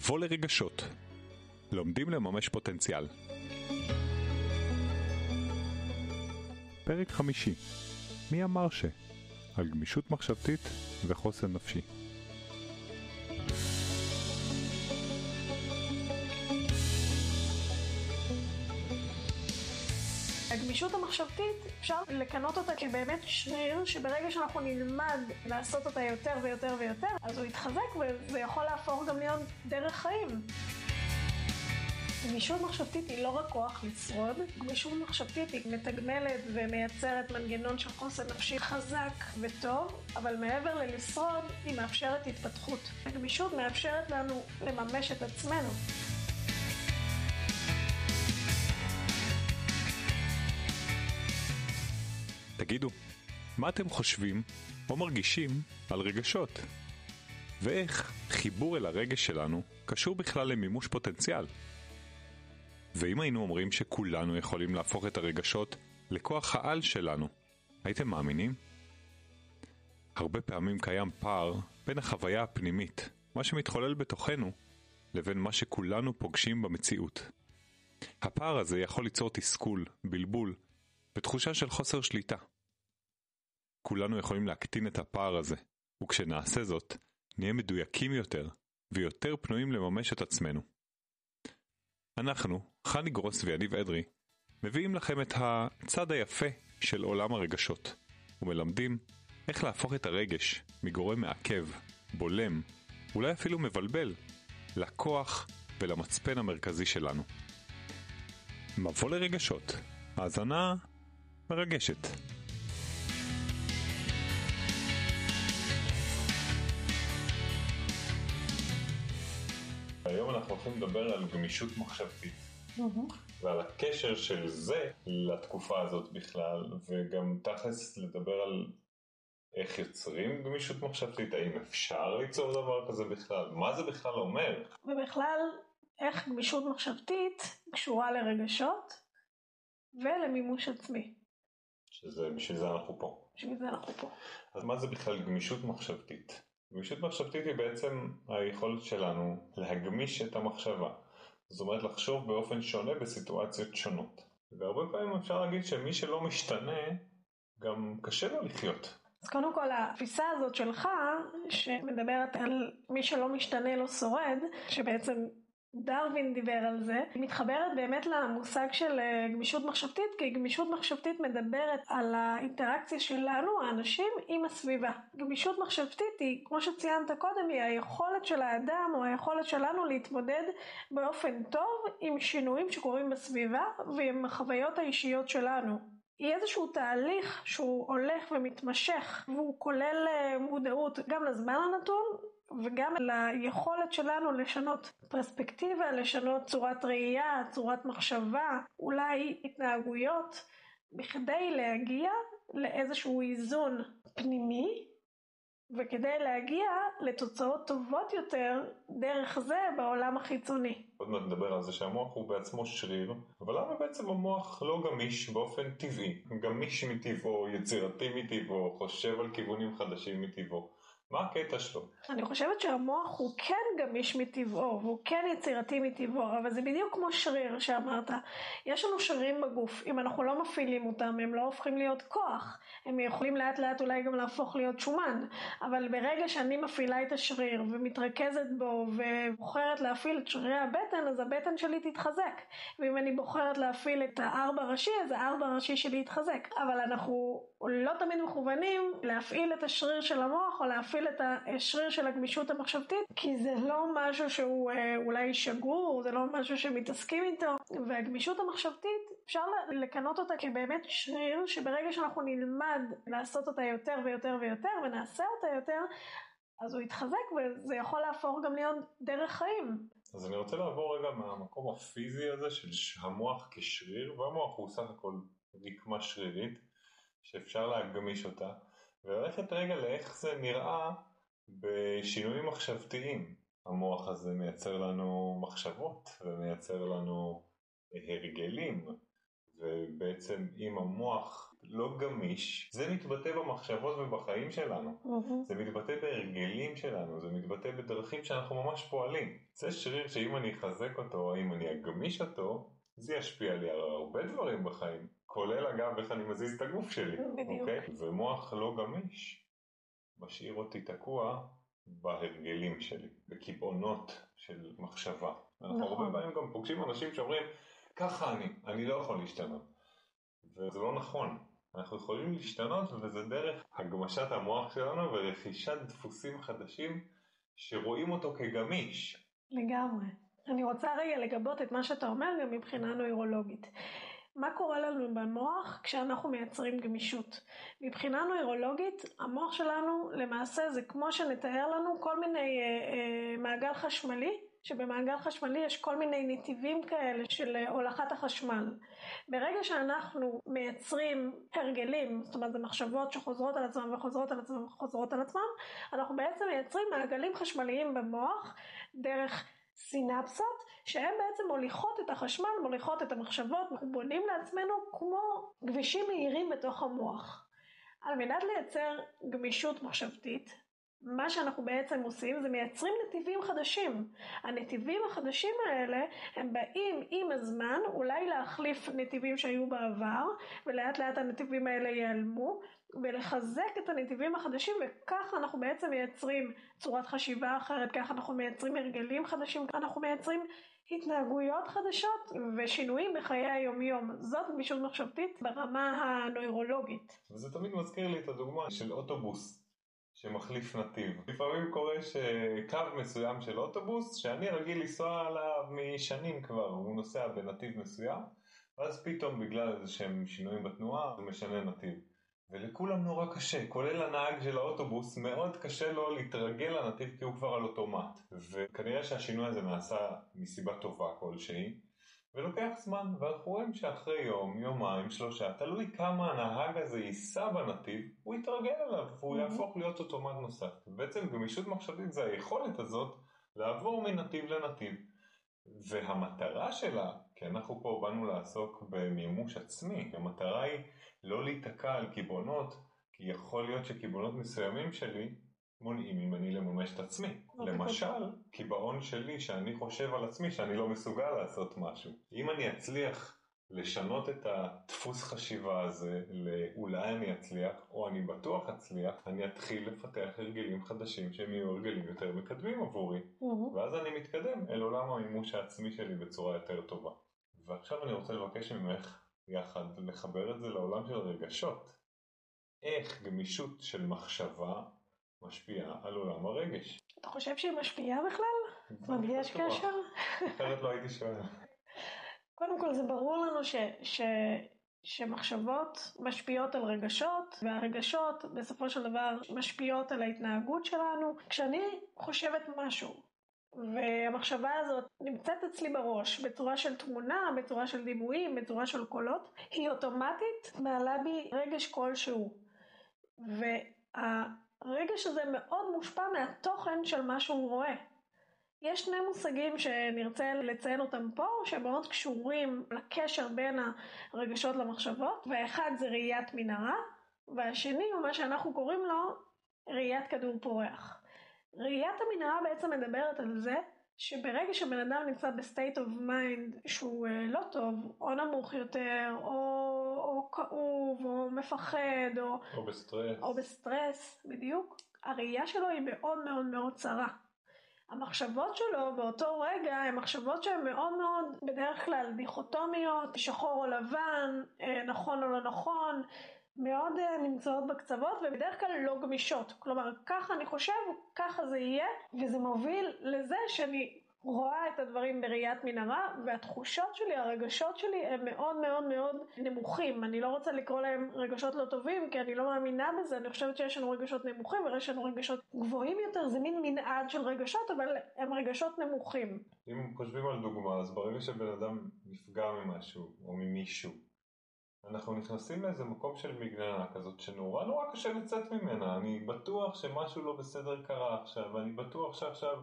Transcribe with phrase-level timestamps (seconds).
[0.00, 0.84] מבוא לרגשות.
[1.72, 3.06] לומדים לממש פוטנציאל.
[6.84, 7.54] פרק חמישי
[8.32, 8.84] מי אמר ש?
[9.56, 10.60] על גמישות מחשבתית
[11.06, 11.80] וחוסן נפשי.
[20.82, 27.06] הגמישות המחשבתית, אפשר לכנות אותה כבאמת שריר, שברגע שאנחנו נלמד לעשות אותה יותר ויותר ויותר,
[27.22, 30.42] אז הוא יתחזק וזה יכול להפוך גם להיות דרך חיים.
[32.28, 38.22] גמישות מחשבתית היא לא רק כוח לשרוד, גמישות מחשבתית היא מתגמלת ומייצרת מנגנון של חוסן
[38.26, 42.80] נפשי חזק וטוב, אבל מעבר ללשרוד, היא מאפשרת התפתחות.
[43.06, 45.70] הגמישות מאפשרת לנו לממש את עצמנו.
[52.60, 52.88] תגידו,
[53.58, 54.42] מה אתם חושבים
[54.90, 55.50] או מרגישים
[55.90, 56.60] על רגשות?
[57.62, 61.46] ואיך חיבור אל הרגש שלנו קשור בכלל למימוש פוטנציאל?
[62.94, 65.76] ואם היינו אומרים שכולנו יכולים להפוך את הרגשות
[66.10, 67.28] לכוח העל שלנו,
[67.84, 68.54] הייתם מאמינים?
[70.16, 71.54] הרבה פעמים קיים פער
[71.86, 74.52] בין החוויה הפנימית, מה שמתחולל בתוכנו,
[75.14, 77.30] לבין מה שכולנו פוגשים במציאות.
[78.22, 80.54] הפער הזה יכול ליצור תסכול, בלבול
[81.16, 82.36] ותחושה של חוסר שליטה.
[83.82, 85.56] כולנו יכולים להקטין את הפער הזה,
[86.02, 86.96] וכשנעשה זאת,
[87.38, 88.48] נהיה מדויקים יותר
[88.92, 90.62] ויותר פנויים לממש את עצמנו.
[92.18, 94.02] אנחנו, חני גרוס ויניב אדרי,
[94.62, 96.46] מביאים לכם את הצד היפה
[96.80, 97.96] של עולם הרגשות,
[98.42, 98.98] ומלמדים
[99.48, 101.68] איך להפוך את הרגש מגורם מעכב,
[102.14, 102.62] בולם,
[103.14, 104.14] אולי אפילו מבלבל,
[104.76, 105.46] לכוח
[105.80, 107.22] ולמצפן המרכזי שלנו.
[108.78, 109.76] מבוא לרגשות,
[110.16, 110.74] האזנה
[111.50, 112.06] מרגשת.
[120.40, 122.32] אנחנו הולכים לדבר על גמישות מחשבתית.
[123.40, 128.66] ועל הקשר של זה לתקופה הזאת בכלל, וגם תכלס לדבר על
[129.54, 134.62] איך יוצרים גמישות מחשבתית, האם אפשר ליצור דבר כזה בכלל, מה זה בכלל אומר.
[134.84, 135.40] ובכלל,
[136.00, 138.92] איך גמישות מחשבתית קשורה לרגשות
[139.94, 141.14] ולמימוש עצמי.
[141.90, 143.24] שזה, בשביל זה אנחנו פה.
[143.36, 144.10] בשביל זה אנחנו פה.
[144.54, 146.49] אז מה זה בכלל גמישות מחשבתית?
[146.72, 150.90] גמישות מחשבתית היא בעצם היכולת שלנו להגמיש את המחשבה.
[151.48, 154.22] זאת אומרת לחשוב באופן שונה בסיטואציות שונות.
[154.52, 156.80] והרבה פעמים אפשר להגיד שמי שלא משתנה,
[157.60, 158.98] גם קשה לו לחיות.
[159.22, 160.88] אז קודם כל התפיסה הזאת שלך,
[161.48, 164.38] שמדברת על מי שלא משתנה לא שורד,
[164.68, 165.14] שבעצם
[165.74, 171.20] דרווין דיבר על זה, היא מתחברת באמת למושג של אה, גמישות מחשבתית, כי גמישות מחשבתית
[171.20, 174.90] מדברת על האינטראקציה שלנו, האנשים, עם הסביבה.
[175.16, 180.42] גמישות מחשבתית היא, כמו שציינת קודם, היא היכולת של האדם או היכולת שלנו להתמודד
[180.90, 183.64] באופן טוב עם שינויים שקורים בסביבה
[183.96, 185.78] ועם החוויות האישיות שלנו.
[186.18, 192.04] היא איזשהו תהליך שהוא הולך ומתמשך והוא כולל אה, מודעות גם לזמן הנתון
[192.64, 192.94] וגם
[193.42, 200.44] ליכולת שלנו לשנות פרספקטיבה, לשנות צורת ראייה, צורת מחשבה, אולי התנהגויות,
[200.92, 202.10] בכדי להגיע
[202.54, 203.78] לאיזשהו איזון
[204.14, 204.86] פנימי
[205.78, 206.70] וכדי להגיע
[207.00, 210.82] לתוצאות טובות יותר דרך זה בעולם החיצוני.
[210.96, 215.30] עוד מעט נדבר על זה שהמוח הוא בעצמו שריר, אבל למה בעצם המוח לא גמיש
[215.30, 216.22] באופן טבעי?
[216.40, 220.79] גמיש מטבעו, יצירתי מטבעו, חושב על כיוונים חדשים מטבעו.
[221.10, 221.82] מה הקטע שלו?
[222.10, 227.12] אני חושבת שהמוח הוא כן גמיש מטבעו, והוא כן יצירתי מטבעו, אבל זה בדיוק כמו
[227.12, 228.10] שריר שאמרת.
[228.66, 232.58] יש לנו שרירים בגוף, אם אנחנו לא מפעילים אותם, הם לא הופכים להיות כוח.
[232.86, 235.26] הם יכולים לאט לאט אולי גם להפוך להיות שומן,
[235.62, 241.56] אבל ברגע שאני מפעילה את השריר ומתרכזת בו ובוחרת להפעיל את שרירי הבטן, אז הבטן
[241.56, 242.40] שלי תתחזק.
[242.78, 246.48] ואם אני בוחרת להפעיל את הארבע ראשי, אז הארבע ראשי שלי יתחזק.
[246.56, 251.90] אבל אנחנו לא תמיד מכוונים להפעיל את השריר של המוח או להפעיל להפעיל את השריר
[251.90, 257.24] של הגמישות המחשבתית, כי זה לא משהו שהוא אה, אולי שגור, זה לא משהו שמתעסקים
[257.24, 257.56] איתו,
[257.88, 264.68] והגמישות המחשבתית, אפשר לקנות אותה כבאמת שריר, שברגע שאנחנו נלמד לעשות אותה יותר ויותר ויותר,
[264.84, 265.80] ונעשה אותה יותר,
[266.60, 269.88] אז הוא יתחזק וזה יכול להפוך גם להיות דרך חיים.
[270.14, 275.12] אז אני רוצה לעבור רגע מהמקום הפיזי הזה של המוח כשריר, והמוח הוא סך הכל
[275.54, 276.58] רקמה שרירית,
[277.22, 278.52] שאפשר להגמיש אותה.
[279.04, 280.90] וללכת רגע לאיך זה נראה
[281.48, 283.34] בשינויים מחשבתיים.
[283.66, 287.42] המוח הזה מייצר לנו מחשבות ומייצר לנו
[287.94, 288.86] הרגלים,
[289.58, 294.98] ובעצם אם המוח לא גמיש, זה מתבטא במחשבות ובחיים שלנו.
[295.04, 295.44] מהמם.
[295.48, 299.38] זה מתבטא בהרגלים שלנו, זה מתבטא בדרכים שאנחנו ממש פועלים.
[299.54, 303.80] זה שריר שאם אני אחזק אותו, או אם אני אגמיש אותו, זה ישפיע לי על
[303.80, 305.06] הרבה דברים בחיים.
[305.32, 307.16] כולל אגב איך אני מזיז את הגוף שלי.
[307.60, 307.80] אוקיי?
[307.98, 309.46] ומוח לא גמיש
[310.18, 311.46] משאיר אותי תקוע
[311.86, 315.34] בהרגלים שלי, בקיבעונות של מחשבה.
[315.62, 316.06] אנחנו נכון.
[316.06, 317.42] הרבה פעמים גם פוגשים אנשים שאומרים,
[317.96, 319.62] ככה אני, אני לא יכול להשתנות.
[320.56, 321.38] וזה לא נכון.
[321.74, 327.04] אנחנו יכולים להשתנות וזה דרך הגמשת המוח שלנו ורכישת דפוסים חדשים
[327.54, 329.26] שרואים אותו כגמיש.
[329.50, 330.06] לגמרי.
[330.48, 333.66] אני רוצה רגע לגבות את מה שאתה אומר גם מבחינה נוירולוגית.
[334.36, 337.40] מה קורה לנו במוח כשאנחנו מייצרים גמישות?
[337.80, 344.40] מבחינה נוירולוגית, המוח שלנו למעשה זה כמו שנתאר לנו כל מיני אה, אה, מעגל חשמלי,
[344.62, 348.74] שבמעגל חשמלי יש כל מיני נתיבים כאלה של אה, הולכת החשמל.
[349.28, 355.12] ברגע שאנחנו מייצרים הרגלים, זאת אומרת זה מחשבות שחוזרות על עצמם וחוזרות על עצמם וחוזרות
[355.12, 355.48] על עצמם,
[355.92, 358.54] אנחנו בעצם מייצרים מעגלים חשמליים במוח
[358.94, 359.44] דרך
[359.80, 366.48] סינפסות שהן בעצם מוליכות את החשמל, מוליכות את המחשבות, אנחנו בונים לעצמנו כמו כבישים מהירים
[366.48, 367.46] בתוך המוח.
[368.02, 368.98] על מנת לייצר
[369.30, 370.54] גמישות מחשבתית,
[371.02, 374.08] מה שאנחנו בעצם עושים זה מייצרים נתיבים חדשים.
[374.42, 376.00] הנתיבים החדשים האלה
[376.36, 380.24] הם באים עם הזמן אולי להחליף נתיבים שהיו בעבר
[380.66, 382.60] ולאט לאט הנתיבים האלה ייעלמו
[383.02, 389.26] ולחזק את הנתיבים החדשים וככה אנחנו בעצם מייצרים צורת חשיבה אחרת, ככה אנחנו מייצרים הרגלים
[389.26, 390.40] חדשים, אנחנו מייצרים
[390.90, 394.10] התנהגויות חדשות ושינויים בחיי היומיום.
[394.20, 397.18] זאת גמישות מחשבתית ברמה הנוירולוגית.
[397.30, 399.60] וזה תמיד מזכיר לי את הדוגמה של אוטובוס
[400.14, 401.10] שמחליף נתיב.
[401.28, 407.78] לפעמים קורה שקו מסוים של אוטובוס, שאני רגיל לנסוע עליו משנים כבר, הוא נוסע בנתיב
[407.78, 408.22] מסוים,
[408.78, 411.94] ואז פתאום בגלל איזה שהם שינויים בתנועה, הוא משנה נתיב.
[412.50, 417.54] ולכולם נורא קשה, כולל הנהג של האוטובוס, מאוד קשה לו להתרגל לנתיב כי הוא כבר
[417.54, 418.18] על אוטומט.
[418.52, 419.96] וכנראה שהשינוי הזה נעשה
[420.34, 421.74] מסיבה טובה כלשהי,
[422.34, 428.34] ולוקח זמן, ואנחנו רואים שאחרי יום, יומיים, שלושה, תלוי כמה הנהג הזה ייסע בנתיב, הוא
[428.34, 429.40] יתרגל אליו, והוא Mhm.
[429.40, 430.72] יהפוך להיות אוטומט נוסף.
[430.86, 433.16] בעצם גמישות מחשבתית זה היכולת הזאת
[433.56, 434.94] לעבור מנתיב לנתיב.
[435.88, 440.80] והמטרה שלה, כי אנחנו פה באנו לעסוק במימוש עצמי, המטרה היא
[441.24, 442.74] לא להיתקע על קיבעונות,
[443.12, 445.34] כי יכול להיות שקיבעונות מסוימים שלי
[445.80, 447.28] מונעים ממני לממש את עצמי.
[447.58, 447.74] אוקיי.
[447.74, 452.12] למשל, קיבעון שלי שאני חושב על עצמי שאני לא מסוגל לעשות משהו.
[452.32, 453.40] אם אני אצליח
[453.70, 460.28] לשנות את הדפוס חשיבה הזה לאולי אני אצליח, או אני בטוח אצליח, אני אתחיל לפתח
[460.38, 463.20] הרגלים חדשים שהם יהיו הרגלים יותר מקדמים עבורי.
[463.74, 467.10] ואז אני מתקדם אל עולם המימוש העצמי שלי בצורה יותר טובה.
[467.70, 471.92] ועכשיו אני רוצה לבקש ממך יחד לחבר את זה לעולם של רגשות.
[472.82, 474.82] איך גמישות של מחשבה
[475.42, 477.00] משפיעה על עולם הרגש?
[477.20, 478.96] אתה חושב שהיא משפיעה בכלל?
[479.06, 479.90] זאת יש קשר?
[480.46, 481.40] אחרת לא הייתי שואל.
[482.58, 484.20] קודם כל זה ברור לנו ש, ש,
[485.02, 491.36] שמחשבות משפיעות על רגשות, והרגשות בסופו של דבר משפיעות על ההתנהגות שלנו.
[491.48, 493.22] כשאני חושבת משהו,
[493.74, 499.90] והמחשבה הזאת נמצאת אצלי בראש בצורה של תמונה, בצורה של דימויים, בצורה של קולות, היא
[499.90, 502.54] אוטומטית מעלה בי רגש כלשהו.
[503.38, 507.94] והרגש הזה מאוד מושפע מהתוכן של מה שהוא רואה.
[508.82, 513.78] יש שני מושגים שנרצה לציין אותם פה, שמאוד קשורים לקשר בין
[514.32, 516.96] הרגשות למחשבות, והאחד זה ראיית מנהרה,
[517.48, 519.36] והשני הוא מה שאנחנו קוראים לו
[519.88, 521.19] ראיית כדור פורח.
[521.74, 523.74] ראיית המנהרה בעצם מדברת על זה
[524.16, 529.36] שברגע שבן אדם נמצא ב state of mind שהוא אה, לא טוב, או נמוך יותר,
[529.42, 529.50] או,
[530.16, 533.42] או כאוב, או מפחד, או, או בסטרס.
[533.42, 537.28] או בסטרס, בדיוק, הראייה שלו היא מאוד מאוד מאוד צרה.
[538.10, 544.62] המחשבות שלו באותו רגע הן מחשבות שהן מאוד מאוד בדרך כלל דיכוטומיות, שחור או לבן,
[544.80, 546.22] אה, נכון או לא נכון,
[546.76, 549.72] מאוד אה, נמצאות בקצוות ובדרך כלל לא גמישות.
[549.78, 550.92] כלומר, ככה אני חושב,
[551.36, 557.96] ככה זה יהיה, וזה מוביל לזה שאני רואה את הדברים בראיית מנהרה, והתחושות שלי, הרגשות
[557.96, 560.24] שלי הם מאוד מאוד מאוד נמוכים.
[560.24, 563.76] אני לא רוצה לקרוא להם רגשות לא טובים, כי אני לא מאמינה בזה, אני חושבת
[563.76, 568.08] שיש לנו רגשות נמוכים ויש לנו רגשות גבוהים יותר, זה מין מנעד של רגשות, אבל
[568.36, 569.58] הם רגשות נמוכים.
[569.88, 574.10] אם חושבים על דוגמה, אז ברגע שבן אדם נפגע ממשהו או ממישהו,
[575.08, 579.16] אנחנו נכנסים לאיזה מקום של מגננה כזאת שנורא נורא קשה לצאת ממנה.
[579.16, 582.76] אני בטוח שמשהו לא בסדר קרה עכשיו, ואני בטוח שעכשיו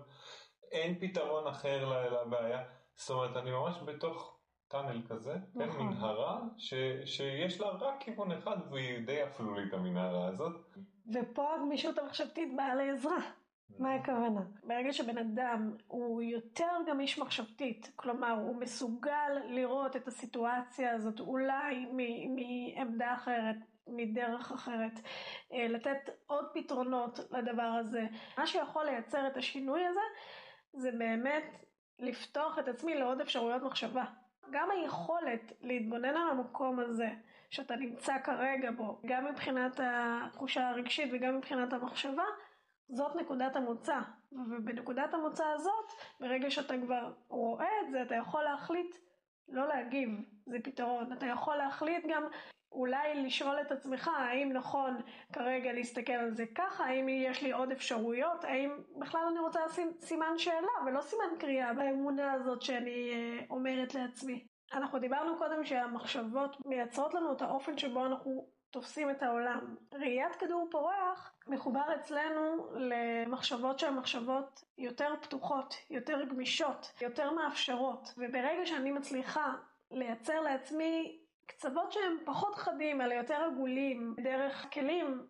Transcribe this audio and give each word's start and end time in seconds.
אין 0.72 1.00
פתרון 1.00 1.48
אחר 1.48 2.10
לבעיה. 2.10 2.64
זאת 2.96 3.10
אומרת, 3.10 3.38
אני 3.38 3.52
ממש 3.52 3.76
בתוך 3.86 4.40
טאנל 4.68 5.02
כזה, 5.10 5.34
כן, 5.54 5.60
נכון. 5.60 5.80
כן, 5.80 5.86
מנהרה, 5.86 6.42
ש, 6.58 6.74
שיש 7.06 7.62
לה 7.62 7.70
רק 7.70 7.96
כיוון 8.00 8.32
אחד 8.32 8.58
והיא 8.72 9.06
די 9.06 9.24
אפלולית 9.24 9.74
המנהרה 9.74 10.28
הזאת. 10.28 10.56
ופה 11.14 11.56
הגמישות 11.56 11.98
המחשבתית 11.98 12.56
באה 12.58 12.76
לעזרה. 12.76 13.32
מה 13.80 13.94
הכוונה? 13.94 14.42
ברגע 14.64 14.94
שבן 14.94 15.18
אדם 15.18 15.72
הוא 15.88 16.22
יותר 16.22 16.72
גמיש 16.88 17.20
מחשבתית, 17.20 17.92
כלומר 17.96 18.32
הוא 18.32 18.56
מסוגל 18.56 19.32
לראות 19.46 19.96
את 19.96 20.08
הסיטואציה 20.08 20.94
הזאת 20.94 21.20
אולי 21.20 21.86
מעמדה 21.86 23.14
אחרת, 23.14 23.56
מדרך 23.88 24.52
אחרת, 24.52 25.00
אה, 25.54 25.68
לתת 25.68 26.10
עוד 26.28 26.46
פתרונות 26.54 27.20
לדבר 27.32 27.62
הזה. 27.64 28.08
מה 28.38 28.48
שיכול 28.48 28.86
לייצר 28.86 29.28
את 29.28 29.38
השינוי 29.38 29.86
הזה 29.86 30.00
זה 30.74 30.92
באמת 30.92 31.58
לפתוח 32.00 32.60
את 32.60 32.68
עצמי 32.68 32.96
לעוד 32.96 33.22
אפשרויות 33.22 33.64
מחשבה. 33.64 34.06
גם 34.52 34.72
היכולת 34.72 35.52
להתבונן 35.62 36.18
על 36.18 36.30
המקום 36.32 36.80
הזה 36.80 37.10
שאתה 37.50 37.76
נמצא 37.76 38.14
כרגע 38.24 38.72
בו, 38.72 39.02
גם 39.06 39.26
מבחינת 39.26 39.80
התחושה 39.84 40.70
הרגשית 40.70 41.10
וגם 41.14 41.38
מבחינת 41.38 41.74
המחשבה, 41.74 42.24
זאת 42.89 43.15
נקודת 43.15 43.56
המוצא. 43.56 44.00
ובנקודת 44.32 45.13
המוצא 45.13 45.46
הזאת, 45.56 45.91
ברגע 46.20 46.51
שאתה 46.51 46.74
כבר 46.77 47.13
רואה 47.29 47.70
את 47.82 47.91
זה, 47.91 48.01
אתה 48.01 48.15
יכול 48.15 48.44
להחליט 48.44 48.96
לא 49.50 49.67
להגיב, 49.67 50.10
זה 50.46 50.58
פתרון. 50.63 51.13
אתה 51.13 51.25
יכול 51.25 51.56
להחליט 51.56 52.06
גם 52.10 52.24
אולי 52.72 53.24
לשאול 53.24 53.62
את 53.62 53.72
עצמך 53.72 54.08
האם 54.17 54.51
נכון 54.53 55.01
כרגע 55.34 55.74
להסתכל 55.74 56.13
על 56.13 56.32
זה 56.34 56.46
ככה, 56.56 56.86
האם 56.86 57.10
יש 57.10 57.44
לי 57.44 57.51
עוד 57.51 57.72
אפשרויות, 57.72 58.44
האם 58.44 58.72
בכלל 59.00 59.22
אני 59.32 59.39
רוצה 59.39 59.65
לשים 59.65 59.91
סימן 60.00 60.38
שאלה 60.38 60.67
ולא 60.86 61.01
סימן 61.01 61.39
קריאה 61.39 61.74
באמונה 61.74 62.34
הזאת 62.34 62.62
שאני 62.62 63.12
אה, 63.13 63.46
אומרת 63.50 63.96
לעצמי. 63.96 64.48
אנחנו 64.74 65.00
דיברנו 65.00 65.38
קודם 65.38 65.63
שהמחשבות 65.63 66.58
מייצרות 66.65 67.13
לנו 67.13 67.34
את 67.34 67.41
האופן 67.41 67.77
שבו 67.77 68.06
אנחנו 68.06 68.48
תופסים 68.72 69.10
את 69.10 69.24
העולם. 69.24 69.76
ראיית 69.94 70.36
כדור 70.36 70.68
פורח 70.72 71.34
מחובר 71.48 71.96
אצלנו 71.96 72.68
למחשבות 72.76 73.80
שהן 73.80 73.94
מחשבות 73.94 74.64
יותר 74.78 75.14
פתוחות, 75.22 75.76
יותר 75.90 76.24
גמישות, 76.30 76.94
יותר 77.02 77.32
מאפשרות, 77.32 78.14
וברגע 78.18 78.66
שאני 78.66 78.92
מצליחה 78.92 79.54
לייצר 79.92 80.42
לעצמי 80.42 81.20
קצוות 81.46 81.92
שהם 81.92 82.18
פחות 82.26 82.56
חדים, 82.56 83.02
אלא 83.02 83.14
יותר 83.14 83.44
עגולים, 83.52 84.16
דרך 84.24 84.66
כלים 84.74 85.28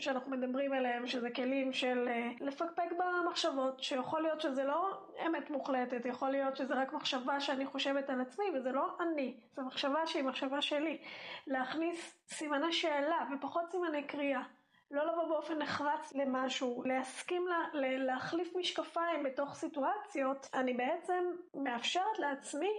שאנחנו 0.00 0.30
מדברים 0.30 0.72
עליהם, 0.72 1.06
שזה 1.06 1.30
כלים 1.30 1.72
של 1.72 2.08
אה, 2.08 2.30
לפקפק 2.40 2.92
במחשבות, 2.98 3.82
שיכול 3.82 4.22
להיות 4.22 4.40
שזה 4.40 4.64
לא 4.64 5.00
אמת 5.26 5.50
מוחלטת, 5.50 6.06
יכול 6.06 6.30
להיות 6.30 6.56
שזה 6.56 6.74
רק 6.74 6.92
מחשבה 6.92 7.40
שאני 7.40 7.66
חושבת 7.66 8.10
על 8.10 8.20
עצמי, 8.20 8.44
וזה 8.54 8.72
לא 8.72 8.96
אני, 9.00 9.36
זו 9.56 9.62
מחשבה 9.62 10.06
שהיא 10.06 10.24
מחשבה 10.24 10.62
שלי. 10.62 10.98
להכניס 11.46 12.18
סימני 12.28 12.72
שאלה 12.72 13.26
ופחות 13.34 13.70
סימני 13.70 14.02
קריאה. 14.02 14.42
לא 14.90 15.12
לבוא 15.12 15.28
באופן 15.28 15.58
נחרץ 15.58 16.12
למשהו, 16.14 16.82
להסכים 16.86 17.48
לה, 17.48 17.58
להחליף 17.98 18.56
משקפיים 18.56 19.22
בתוך 19.22 19.54
סיטואציות, 19.54 20.48
אני 20.54 20.74
בעצם 20.74 21.24
מאפשרת 21.54 22.18
לעצמי 22.18 22.70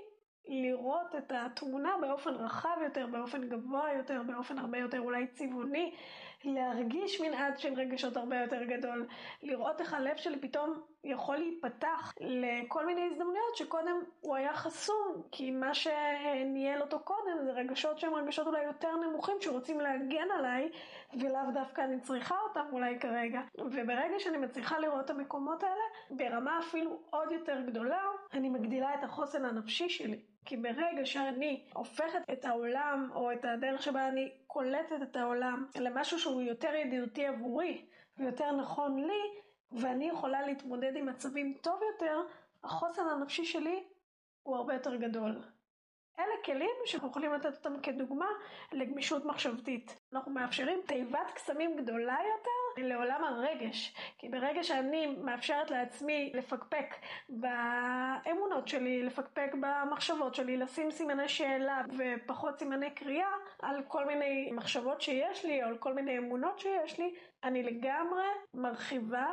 לראות 0.47 1.15
את 1.15 1.31
התמונה 1.35 1.95
באופן 2.01 2.29
רחב 2.29 2.77
יותר, 2.83 3.07
באופן 3.07 3.49
גבוה 3.49 3.93
יותר, 3.97 4.21
באופן 4.27 4.57
הרבה 4.57 4.77
יותר 4.77 4.99
אולי 4.99 5.27
צבעוני, 5.27 5.95
להרגיש 6.43 7.21
מנעד 7.21 7.59
של 7.59 7.73
רגשות 7.73 8.17
הרבה 8.17 8.41
יותר 8.41 8.63
גדול, 8.63 9.07
לראות 9.43 9.81
איך 9.81 9.93
הלב 9.93 10.17
שלי 10.17 10.39
פתאום 10.39 10.81
יכול 11.03 11.37
להיפתח 11.37 12.13
לכל 12.19 12.85
מיני 12.85 13.01
הזדמנויות 13.01 13.55
שקודם 13.55 13.95
הוא 14.21 14.35
היה 14.35 14.53
חסום, 14.53 15.21
כי 15.31 15.51
מה 15.51 15.73
שניהל 15.73 16.81
אותו 16.81 16.99
קודם 16.99 17.43
זה 17.43 17.51
רגשות 17.51 17.99
שהם 17.99 18.13
רגשות 18.13 18.47
אולי 18.47 18.63
יותר 18.63 18.95
נמוכים 18.95 19.35
שרוצים 19.39 19.79
להגן 19.79 20.31
עליי, 20.39 20.69
ולאו 21.13 21.51
דווקא 21.53 21.81
אני 21.81 21.99
צריכה 21.99 22.35
אותם 22.39 22.65
אולי 22.71 22.99
כרגע. 22.99 23.41
וברגע 23.57 24.19
שאני 24.19 24.37
מצליחה 24.37 24.79
לראות 24.79 25.05
את 25.05 25.09
המקומות 25.09 25.63
האלה, 25.63 25.83
ברמה 26.11 26.59
אפילו 26.59 26.99
עוד 27.09 27.31
יותר 27.31 27.61
גדולה, 27.67 28.01
אני 28.33 28.49
מגדילה 28.49 28.95
את 28.95 29.03
החוסן 29.03 29.45
הנפשי 29.45 29.89
שלי. 29.89 30.21
כי 30.45 30.57
ברגע 30.57 31.05
שאני 31.05 31.65
הופכת 31.73 32.21
את 32.33 32.45
העולם, 32.45 33.09
או 33.15 33.31
את 33.31 33.45
הדרך 33.45 33.83
שבה 33.83 34.07
אני 34.07 34.31
קולטת 34.47 35.01
את 35.03 35.15
העולם, 35.15 35.65
למשהו 35.79 36.19
שהוא 36.19 36.41
יותר 36.41 36.73
ידידותי 36.73 37.27
עבורי, 37.27 37.85
ויותר 38.17 38.51
נכון 38.51 39.03
לי, 39.03 39.41
ואני 39.71 40.09
יכולה 40.09 40.47
להתמודד 40.47 40.95
עם 40.95 41.05
מצבים 41.05 41.57
טוב 41.61 41.79
יותר, 41.93 42.21
החוסן 42.63 43.07
הנפשי 43.07 43.45
שלי 43.45 43.83
הוא 44.43 44.55
הרבה 44.55 44.73
יותר 44.73 44.95
גדול. 44.95 45.41
אלה 46.19 46.33
כלים 46.45 46.75
שאנחנו 46.85 47.09
יכולים 47.09 47.33
לתת 47.33 47.57
אותם 47.57 47.81
כדוגמה 47.81 48.27
לגמישות 48.71 49.25
מחשבתית. 49.25 49.97
אנחנו 50.13 50.31
מאפשרים 50.31 50.79
תיבת 50.87 51.31
קסמים 51.35 51.77
גדולה 51.77 52.17
יותר 52.37 52.60
לעולם 52.77 53.23
הרגש. 53.23 53.95
כי 54.17 54.29
ברגע 54.29 54.63
שאני 54.63 55.07
מאפשרת 55.07 55.71
לעצמי 55.71 56.31
לפקפק 56.35 56.95
באמונות 57.29 58.67
שלי, 58.67 59.03
לפקפק 59.03 59.51
במחשבות 59.61 60.35
שלי, 60.35 60.57
לשים 60.57 60.91
סימני 60.91 61.29
שאלה 61.29 61.81
ופחות 61.97 62.59
סימני 62.59 62.91
קריאה 62.91 63.31
על 63.61 63.83
כל 63.87 64.05
מיני 64.05 64.51
מחשבות 64.51 65.01
שיש 65.01 65.45
לי 65.45 65.63
או 65.63 65.67
על 65.67 65.77
כל 65.77 65.93
מיני 65.93 66.17
אמונות 66.17 66.59
שיש 66.59 66.99
לי, 66.99 67.15
אני 67.43 67.63
לגמרי 67.63 68.27
מרחיבה 68.53 69.27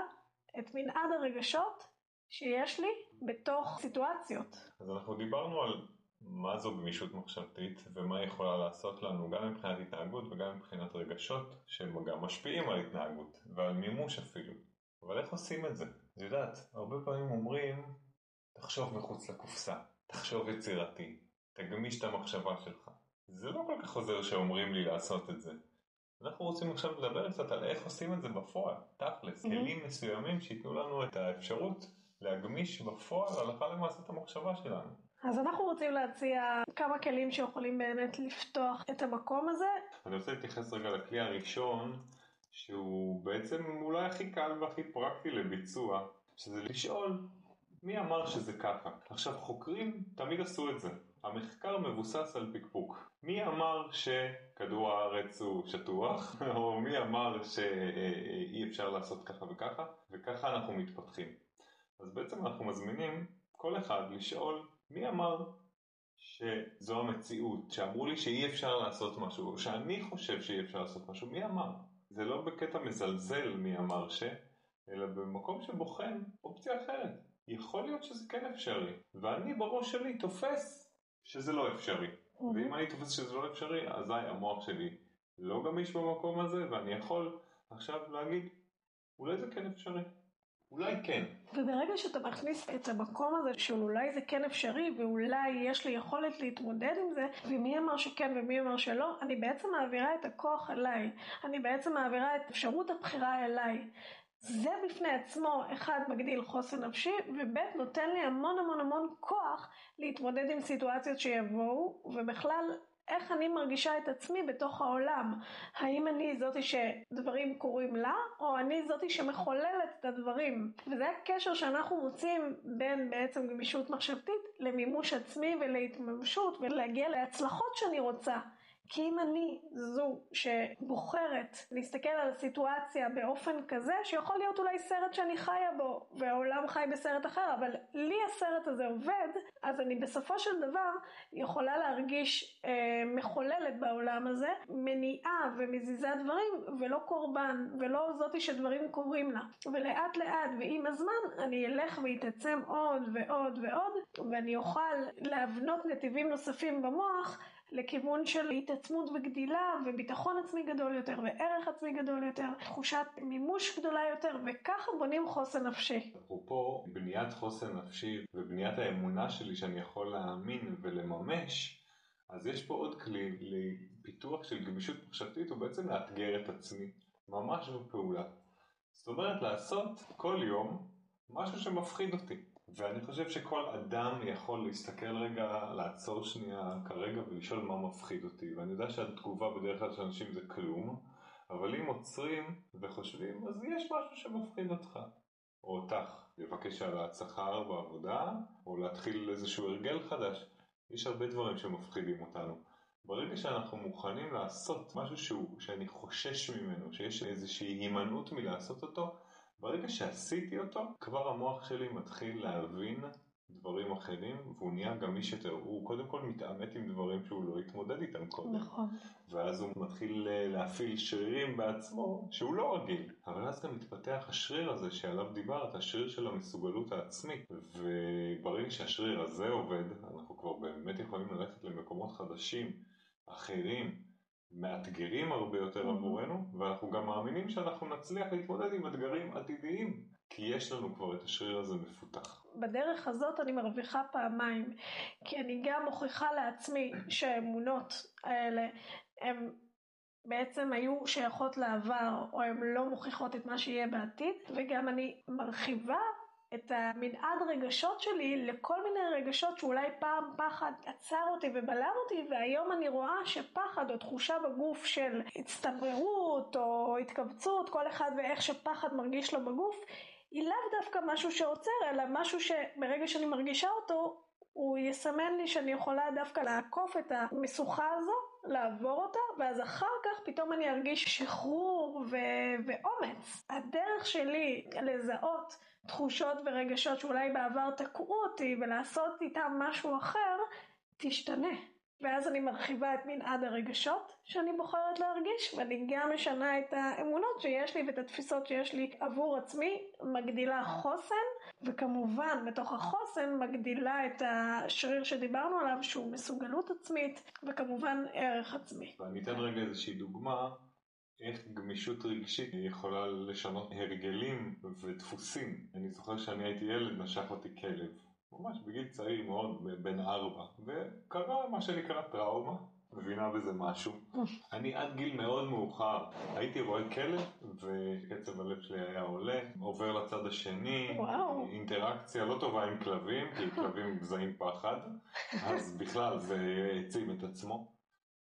את 0.59 0.75
מנעד 0.75 1.13
הרגשות 1.15 1.85
שיש 2.31 2.81
לי 2.81 2.89
בתוך 3.23 3.79
סיטואציות. 3.81 4.57
אז 4.81 4.91
אנחנו 4.91 5.15
דיברנו 5.15 5.63
על 5.63 5.73
מה 6.21 6.59
זו 6.59 6.77
גמישות 6.77 7.15
מחשבתית 7.15 7.85
ומה 7.95 8.19
היא 8.19 8.27
יכולה 8.27 8.57
לעשות 8.57 9.03
לנו 9.03 9.31
גם 9.31 9.51
מבחינת 9.53 9.79
התנהגות 9.79 10.25
וגם 10.31 10.57
מבחינת 10.57 10.97
רגשות 10.97 11.55
שהם 11.67 12.05
גם 12.05 12.21
משפיעים 12.21 12.69
על 12.69 12.81
התנהגות 12.81 13.39
ועל 13.55 13.73
מימוש 13.73 14.19
אפילו. 14.19 14.53
אבל 15.03 15.19
איך 15.19 15.33
עושים 15.33 15.67
את 15.67 15.77
זה? 15.77 15.85
את 15.85 16.23
יודעת, 16.23 16.59
הרבה 16.75 16.97
פעמים 17.05 17.31
אומרים 17.31 17.95
תחשוב 18.55 18.95
מחוץ 18.95 19.31
לקופסה, 19.31 19.77
תחשוב 20.07 20.49
יצירתי, 20.49 21.21
תגמיש 21.53 21.99
את 21.99 22.05
המחשבה 22.05 22.57
שלך. 22.65 22.91
זה 23.29 23.51
לא 23.51 23.63
כל 23.67 23.83
כך 23.83 23.97
עוזר 23.97 24.23
שאומרים 24.23 24.75
לי 24.75 24.85
לעשות 24.85 25.31
את 25.31 25.43
זה. 25.43 25.53
אנחנו 26.23 26.45
רוצים 26.45 26.71
עכשיו 26.71 26.93
לדבר 27.01 27.31
קצת 27.31 27.51
על 27.51 27.65
איך 27.65 27.85
עושים 27.85 28.13
את 28.13 28.23
זה 28.23 28.29
בפועל, 28.29 28.75
תכלס, 28.97 29.45
mm-hmm. 29.45 29.49
כלים 29.49 29.87
מסוימים 29.87 30.41
שייתנו 30.41 30.75
לנו 30.75 31.05
את 31.05 31.17
האפשרות 31.17 31.87
להגמיש 32.21 32.83
בפועל 32.83 33.33
הלכה 33.39 33.69
למעשה 33.69 33.99
את 34.05 34.11
המחשבה 34.11 34.57
שלנו. 34.57 35.08
אז 35.23 35.39
אנחנו 35.39 35.65
רוצים 35.65 35.93
להציע 35.93 36.63
כמה 36.77 36.99
כלים 36.99 37.31
שיכולים 37.31 37.79
באמת 37.79 38.19
לפתוח 38.19 38.85
את 38.91 39.03
המקום 39.03 39.49
הזה. 39.49 39.69
אני 40.07 40.17
רוצה 40.17 40.33
להתייחס 40.33 40.73
רגע 40.73 40.91
לכלי 40.91 41.21
הראשון, 41.21 42.03
שהוא 42.51 43.25
בעצם 43.25 43.65
אולי 43.83 44.05
הכי 44.05 44.31
קל 44.31 44.53
והכי 44.61 44.83
פרקטי 44.83 45.31
לביצוע, 45.31 46.07
שזה 46.37 46.63
לשאול 46.63 47.29
מי 47.83 47.99
אמר 47.99 48.27
שזה 48.27 48.53
ככה. 48.53 48.91
עכשיו 49.11 49.33
חוקרים 49.39 50.03
תמיד 50.17 50.41
עשו 50.41 50.71
את 50.71 50.81
זה. 50.81 50.89
המחקר 51.25 51.79
מבוסס 51.79 52.37
על 52.37 52.53
פקפוק. 52.55 53.11
מי 53.23 53.47
אמר 53.47 53.89
שכדור 53.93 54.93
הארץ 54.93 55.41
הוא 55.41 55.67
שטוח, 55.67 56.37
או 56.57 56.81
מי 56.81 56.99
אמר 56.99 57.43
שאי 57.43 58.69
אפשר 58.69 58.91
לעשות 58.91 59.27
ככה 59.27 59.45
וככה, 59.45 59.87
וככה 60.11 60.55
אנחנו 60.55 60.73
מתפתחים. 60.73 61.29
אז 62.01 62.15
בעצם 62.15 62.47
אנחנו 62.47 62.65
מזמינים 62.65 63.27
כל 63.53 63.77
אחד 63.77 64.03
לשאול 64.11 64.69
מי 64.91 65.09
אמר 65.09 65.51
שזו 66.17 67.01
המציאות, 67.01 67.71
שאמרו 67.71 68.07
לי 68.07 68.17
שאי 68.17 68.47
אפשר 68.47 68.77
לעשות 68.77 69.19
משהו, 69.19 69.49
או 69.49 69.59
שאני 69.59 70.03
חושב 70.03 70.43
שאי 70.43 70.61
אפשר 70.61 70.83
לעשות 70.83 71.09
משהו, 71.09 71.27
מי 71.27 71.45
אמר? 71.45 71.71
זה 72.11 72.25
לא 72.25 72.43
בקטע 72.43 72.79
מזלזל 72.79 73.57
מי 73.57 73.79
אמר 73.79 74.09
ש, 74.09 74.23
אלא 74.89 75.07
במקום 75.07 75.63
שבוחן 75.63 76.23
אופציה 76.45 76.85
אחרת. 76.85 77.11
יכול 77.49 77.83
להיות 77.83 78.05
שזה 78.05 78.25
כן 78.29 78.47
אפשרי, 78.47 78.93
ואני 79.15 79.55
בראש 79.55 79.93
שלי 79.93 80.19
תופס 80.19 80.93
שזה 81.25 81.53
לא 81.53 81.75
אפשרי. 81.75 82.07
Mm-hmm. 82.07 82.45
ואם 82.55 82.75
אני 82.75 82.87
תופס 82.87 83.11
שזה 83.11 83.35
לא 83.35 83.53
אפשרי, 83.53 83.93
אזי 83.93 84.13
המוח 84.13 84.67
שלי 84.67 84.97
לא 85.39 85.63
גמיש 85.63 85.91
במקום 85.91 86.41
הזה, 86.41 86.71
ואני 86.71 86.93
יכול 86.93 87.39
עכשיו 87.71 88.13
להגיד, 88.13 88.49
אולי 89.19 89.37
זה 89.37 89.47
כן 89.55 89.67
אפשרי. 89.67 90.03
אולי 90.73 90.95
כן. 91.05 91.25
וברגע 91.53 91.97
שאתה 91.97 92.19
מכניס 92.19 92.71
את 92.75 92.89
המקום 92.89 93.35
הזה 93.35 93.59
של 93.59 93.75
אולי 93.75 94.13
זה 94.13 94.21
כן 94.21 94.45
אפשרי 94.45 94.91
ואולי 94.99 95.51
יש 95.51 95.87
לי 95.87 95.93
יכולת 95.93 96.41
להתמודד 96.41 96.95
עם 97.01 97.15
זה 97.15 97.27
ומי 97.45 97.79
אמר 97.79 97.97
שכן 97.97 98.33
ומי 98.37 98.61
אמר 98.61 98.77
שלא, 98.77 99.17
אני 99.23 99.37
בעצם 99.37 99.69
מעבירה 99.71 100.15
את 100.15 100.25
הכוח 100.25 100.71
אליי. 100.71 101.11
אני 101.45 101.59
בעצם 101.59 101.93
מעבירה 101.93 102.37
את 102.37 102.43
אפשרות 102.51 102.91
הבחירה 102.91 103.45
אליי. 103.45 103.91
זה 104.41 104.71
בפני 104.85 105.09
עצמו, 105.09 105.63
אחד, 105.73 106.01
מגדיל 106.09 106.43
חוסן 106.43 106.85
נפשי, 106.85 107.15
וב', 107.29 107.59
נותן 107.77 108.11
לי 108.11 108.21
המון 108.21 108.59
המון 108.59 108.81
המון 108.81 109.15
כוח 109.21 109.71
להתמודד 109.99 110.51
עם 110.51 110.61
סיטואציות 110.61 111.19
שיבואו, 111.21 112.03
ובכלל 112.05 112.65
איך 113.09 113.33
אני 113.33 113.49
מרגישה 113.49 113.99
את 113.99 114.09
עצמי 114.09 114.43
בתוך 114.43 114.83
העולם. 114.83 115.35
האם 115.77 116.09
אני 116.09 116.37
זאתי 116.37 116.61
שדברים 116.63 117.59
קורים 117.59 117.97
לה, 117.97 118.15
או 118.41 118.59
אני 118.59 118.83
זאתי 118.83 119.11
שמחוללת 119.11 119.89
את 120.01 120.05
הדברים. 120.05 120.73
וזה 120.87 121.07
הקשר 121.11 121.55
שאנחנו 121.55 121.97
מוצאים 121.97 122.57
בין 122.65 123.11
בעצם 123.11 123.47
גמישות 123.47 123.91
מחשבתית 123.91 124.43
למימוש 124.61 125.13
עצמי 125.13 125.57
ולהתממשות 125.61 126.59
ולהגיע 126.61 127.09
להצלחות 127.09 127.75
שאני 127.75 128.01
רוצה. 128.01 128.37
כי 128.89 129.03
אם 129.03 129.19
אני 129.19 129.61
זו 129.73 130.21
שבוחרת 130.33 131.57
להסתכל 131.71 132.09
על 132.09 132.31
הסיטואציה 132.31 133.09
באופן 133.09 133.57
כזה, 133.69 133.95
שיכול 134.05 134.39
להיות 134.39 134.59
אולי 134.59 134.79
סרט 134.79 135.13
שאני 135.15 135.37
חיה 135.37 135.71
בו, 135.77 136.07
והעולם 136.19 136.69
חי 136.69 136.85
בסרט 136.93 137.27
אחר, 137.27 137.55
אבל 137.55 137.71
לי 137.95 138.17
הסרט 138.27 138.67
הזה 138.67 138.87
עובד, 138.87 139.29
אז 139.63 139.81
אני 139.81 139.97
בסופו 139.97 140.39
של 140.39 140.61
דבר 140.61 140.91
יכולה 141.33 141.79
להרגיש 141.79 142.61
אה, 142.65 143.03
מחוללת 143.07 143.81
בעולם 143.81 144.27
הזה, 144.27 144.49
מניעה 144.69 145.55
ומזיזה 145.59 146.09
דברים, 146.25 146.81
ולא 146.81 146.99
קורבן, 146.99 147.67
ולא 147.81 148.13
זאתי 148.19 148.41
שדברים 148.41 148.89
קורים 148.91 149.31
לה. 149.31 149.41
ולאט 149.73 150.17
לאט 150.17 150.51
ועם 150.59 150.87
הזמן 150.87 151.13
אני 151.39 151.67
אלך 151.67 152.01
ואתעצם 152.05 152.61
עוד 152.67 153.03
ועוד 153.13 153.59
ועוד, 153.63 154.29
ואני 154.31 154.57
אוכל 154.57 154.95
להבנות 155.19 155.87
נתיבים 155.87 156.29
נוספים 156.29 156.83
במוח, 156.83 157.39
לכיוון 157.73 158.27
של 158.27 158.51
התעצמות 158.51 159.11
וגדילה 159.11 159.75
וביטחון 159.87 160.37
עצמי 160.45 160.63
גדול 160.63 160.95
יותר 160.95 161.19
וערך 161.23 161.69
עצמי 161.69 161.93
גדול 161.93 162.23
יותר, 162.25 162.49
תחושת 162.61 163.07
מימוש 163.23 163.79
גדולה 163.79 164.01
יותר 164.11 164.37
וככה 164.47 164.93
בונים 164.99 165.29
חוסן 165.29 165.67
נפשי. 165.67 166.13
אפרופו 166.25 166.85
בניית 166.93 167.33
חוסן 167.33 167.77
נפשי 167.77 168.25
ובניית 168.35 168.79
האמונה 168.79 169.31
שלי 169.31 169.57
שאני 169.57 169.81
יכול 169.81 170.11
להאמין 170.11 170.77
ולממש, 170.81 171.83
אז 172.29 172.47
יש 172.47 172.67
פה 172.67 172.75
עוד 172.75 173.03
כלי 173.03 173.37
לפיתוח 173.41 174.45
של 174.45 174.65
גמישות 174.65 174.97
מחשבתית 175.09 175.51
הוא 175.51 175.59
בעצם 175.59 175.89
לאתגר 175.89 176.41
את 176.41 176.49
עצמי 176.49 176.91
ממש 177.29 177.69
בפעולה. 177.69 178.25
זאת 178.93 179.09
אומרת 179.09 179.43
לעשות 179.43 180.03
כל 180.17 180.41
יום 180.47 180.89
משהו 181.31 181.59
שמפחיד 181.59 182.15
אותי. 182.15 182.37
ואני 182.77 183.01
חושב 183.01 183.31
שכל 183.31 183.65
אדם 183.67 184.21
יכול 184.23 184.67
להסתכל 184.67 185.17
רגע, 185.17 185.73
לעצור 185.77 186.25
שנייה 186.25 186.79
כרגע 186.85 187.21
ולשאול 187.29 187.63
מה 187.63 187.77
מפחיד 187.77 188.25
אותי. 188.25 188.55
ואני 188.55 188.73
יודע 188.73 188.91
שהתגובה 188.91 189.51
בדרך 189.51 189.79
כלל 189.79 189.93
של 189.93 190.03
אנשים 190.03 190.33
זה 190.33 190.41
כלום, 190.49 191.01
אבל 191.51 191.75
אם 191.75 191.87
עוצרים 191.87 192.61
וחושבים, 192.81 193.49
אז 193.49 193.65
יש 193.65 193.85
משהו 193.85 194.17
שמפחיד 194.17 194.71
אותך. 194.71 194.99
או 195.65 195.77
אותך, 195.77 196.17
לבקש 196.39 196.83
העלאת 196.83 197.15
שכר 197.15 197.63
בעבודה, 197.63 198.33
או 198.67 198.77
להתחיל 198.77 199.31
איזשהו 199.31 199.69
הרגל 199.69 200.09
חדש. 200.09 200.47
יש 200.91 201.07
הרבה 201.07 201.27
דברים 201.27 201.57
שמפחידים 201.57 202.21
אותנו. 202.21 202.63
ברגע 203.05 203.37
שאנחנו 203.37 203.77
מוכנים 203.77 204.35
לעשות 204.35 204.97
משהו 204.97 205.17
שהוא, 205.17 205.61
שאני 205.61 205.89
חושש 205.89 206.51
ממנו, 206.51 206.93
שיש 206.93 207.23
איזושהי 207.23 207.69
הימנעות 207.69 208.33
מלעשות 208.33 208.83
אותו, 208.83 209.17
ברגע 209.61 209.89
שעשיתי 209.89 210.59
אותו, 210.59 210.81
כבר 211.01 211.29
המוח 211.29 211.69
שלי 211.69 211.89
מתחיל 211.89 212.43
להבין 212.43 213.01
דברים 213.51 213.93
אחרים, 213.93 214.37
והוא 214.59 214.73
נהיה 214.73 214.97
גמיש 214.97 215.33
יותר. 215.33 215.51
הוא 215.51 215.87
קודם 215.87 216.07
כל 216.07 216.23
מתעמת 216.23 216.75
עם 216.75 216.89
דברים 216.89 217.25
שהוא 217.25 217.45
לא 217.45 217.59
התמודד 217.59 218.03
איתם 218.03 218.27
קודם. 218.27 218.53
נכון. 218.57 218.89
ואז 219.31 219.61
הוא 219.61 219.71
מתחיל 219.77 220.29
אה, 220.29 220.49
להפעיל 220.49 220.97
שרירים 220.97 221.57
בעצמו, 221.57 222.29
שהוא 222.31 222.55
לא 222.55 222.77
רגיל. 222.77 223.13
אבל 223.27 223.49
אז 223.49 223.63
גם 223.65 223.75
מתפתח 223.77 224.27
השריר 224.29 224.71
הזה 224.71 224.91
שעליו 224.91 225.27
דיברת, 225.33 225.75
השריר 225.75 226.09
של 226.09 226.27
המסוגלות 226.27 226.93
העצמית. 226.93 227.47
וברגע 227.75 228.71
שהשריר 228.71 229.21
הזה 229.21 229.49
עובד, 229.49 229.85
אנחנו 230.05 230.37
כבר 230.39 230.53
באמת 230.53 230.99
יכולים 230.99 231.29
ללכת 231.31 231.65
למקומות 231.65 232.13
חדשים, 232.13 232.73
אחרים, 233.27 234.08
מאתגרים 234.53 235.33
הרבה 235.33 235.59
יותר. 235.59 235.89
עבורנו, 235.89 236.45
ואנחנו 236.59 236.91
גם 236.91 237.07
מאמינים 237.07 237.49
שאנחנו 237.49 237.97
נצליח 237.97 238.33
להתמודד 238.33 238.75
עם 238.75 238.87
אתגרים 238.87 239.37
עתידיים, 239.37 240.03
כי 240.31 240.43
יש 240.43 240.73
לנו 240.73 240.95
כבר 240.95 241.15
את 241.15 241.23
השריר 241.23 241.59
הזה 241.59 241.75
מפותח. 241.75 242.45
בדרך 242.61 243.09
הזאת 243.09 243.41
אני 243.41 243.53
מרוויחה 243.53 244.03
פעמיים, 244.13 244.77
כי 245.25 245.37
אני 245.41 245.63
גם 245.65 245.85
מוכיחה 245.85 246.33
לעצמי 246.33 246.93
שהאמונות 247.09 247.93
האלה 248.25 248.69
הן 249.21 249.51
בעצם 250.25 250.73
היו 250.73 251.07
שייכות 251.07 251.57
לעבר, 251.57 252.25
או 252.33 252.43
הן 252.43 252.61
לא 252.63 252.91
מוכיחות 252.91 253.37
את 253.37 253.47
מה 253.47 253.59
שיהיה 253.59 253.87
בעתיד, 253.87 254.35
וגם 254.55 254.89
אני 254.89 255.23
מרחיבה 255.29 255.99
את 256.55 256.73
המנעד 256.75 257.43
רגשות 257.49 258.01
שלי 258.01 258.47
לכל 258.47 258.83
מיני 258.83 259.07
רגשות 259.13 259.59
שאולי 259.59 259.87
פעם 259.99 260.25
פחד 260.37 260.73
עצר 260.87 261.25
אותי 261.31 261.51
ובלם 261.55 261.93
אותי 262.03 262.27
והיום 262.31 262.73
אני 262.73 262.89
רואה 262.89 263.17
שפחד 263.25 263.91
או 263.91 263.99
תחושה 263.99 264.39
בגוף 264.39 264.85
של 264.85 265.23
הצטמררות 265.37 266.57
או 266.57 266.97
התכווצות, 266.99 267.69
כל 267.69 267.87
אחד 267.89 268.11
ואיך 268.17 268.43
שפחד 268.43 268.95
מרגיש 268.95 269.35
לו 269.35 269.45
בגוף, 269.45 269.85
היא 270.31 270.45
לאו 270.45 270.81
דווקא 270.81 270.99
משהו 271.07 271.33
שעוצר 271.33 271.71
אלא 271.91 272.03
משהו 272.09 272.41
שברגע 272.41 273.09
שאני 273.09 273.27
מרגישה 273.27 273.71
אותו 273.71 274.21
הוא 274.53 274.79
יסמן 274.79 275.37
לי 275.37 275.47
שאני 275.47 275.73
יכולה 275.73 276.11
דווקא 276.15 276.41
לעקוף 276.41 276.97
את 276.97 277.13
המשוכה 277.13 277.89
הזו, 277.97 278.13
לעבור 278.45 279.03
אותה, 279.03 279.19
ואז 279.39 279.61
אחר 279.61 279.87
כך 280.05 280.21
פתאום 280.25 280.53
אני 280.53 280.71
ארגיש 280.71 281.05
שחרור 281.05 282.05
ו- 282.11 282.57
ואומץ. 282.67 283.47
הדרך 283.51 284.07
שלי 284.07 284.71
לזהות 284.83 285.57
תחושות 285.87 286.39
ורגשות 286.47 287.01
שאולי 287.01 287.31
בעבר 287.31 287.71
תקעו 287.71 288.15
אותי 288.25 288.57
ולעשות 288.61 289.23
איתם 289.23 289.53
משהו 289.59 289.97
אחר, 289.97 290.37
תשתנה. 290.97 291.57
ואז 292.01 292.29
אני 292.29 292.41
מרחיבה 292.41 292.95
את 292.95 293.07
מנעד 293.07 293.45
הרגשות 293.45 294.13
שאני 294.25 294.53
בוחרת 294.57 294.99
להרגיש, 294.99 295.55
ואני 295.57 295.87
גם 295.91 296.11
משנה 296.15 296.59
את 296.59 296.73
האמונות 296.73 297.41
שיש 297.41 297.77
לי 297.77 297.83
ואת 297.87 297.99
התפיסות 297.99 298.47
שיש 298.47 298.75
לי 298.75 298.91
עבור 299.01 299.37
עצמי, 299.37 299.83
מגדילה 300.03 300.65
חוסן, 300.65 301.15
וכמובן 301.63 302.45
בתוך 302.47 302.73
החוסן 302.73 303.39
מגדילה 303.39 304.07
את 304.07 304.23
השריר 304.27 305.05
שדיברנו 305.05 305.59
עליו 305.59 305.79
שהוא 305.83 306.13
מסוגלות 306.13 306.71
עצמית, 306.71 307.33
וכמובן 307.43 308.05
ערך 308.13 308.55
עצמי. 308.55 308.97
ואני 308.99 309.23
אתן 309.23 309.37
רגע 309.37 309.61
איזושהי 309.61 309.95
דוגמה 309.95 310.49
איך 311.21 311.49
גמישות 311.55 312.05
רגשית 312.05 312.51
יכולה 312.53 313.07
לשנות 313.07 313.73
הרגלים 313.73 314.55
ודפוסים. 314.81 315.67
אני 315.75 315.91
זוכר 315.91 316.19
שאני 316.19 316.45
הייתי 316.45 316.65
ילד, 316.65 316.99
נשך 317.03 317.31
אותי 317.31 317.49
כלב. 317.61 318.08
ממש 318.33 318.59
בגיל 318.67 318.89
צעיר 318.89 319.27
מאוד, 319.27 319.83
בן 319.83 320.01
ארבע. 320.01 320.45
וקרה 320.65 321.49
מה 321.49 321.61
שנקרא 321.61 322.03
טראומה, 322.03 322.57
מבינה 322.93 323.31
בזה 323.31 323.53
משהו. 323.53 323.93
אני 324.53 324.75
עד 324.75 324.97
גיל 324.97 325.17
מאוד 325.17 325.51
מאוחר 325.51 326.05
הייתי 326.35 326.61
רואה 326.61 326.91
כלב 326.91 327.21
וקצב 327.43 328.41
הלב 328.41 328.61
שלי 328.61 328.81
היה 328.81 329.03
עולה, 329.03 329.41
עובר 329.61 329.93
לצד 329.93 330.27
השני, 330.27 330.95
וואו. 330.97 331.47
אינטראקציה 331.53 332.25
לא 332.25 332.37
טובה 332.41 332.65
עם 332.65 332.79
כלבים, 332.79 333.27
כי 333.37 333.51
כלבים 333.51 333.95
מזהים 334.01 334.37
פחד, 334.39 334.81
אז 335.45 335.77
בכלל 335.77 336.19
זה 336.19 336.69
העצים 336.73 337.11
את 337.11 337.23
עצמו. 337.23 337.73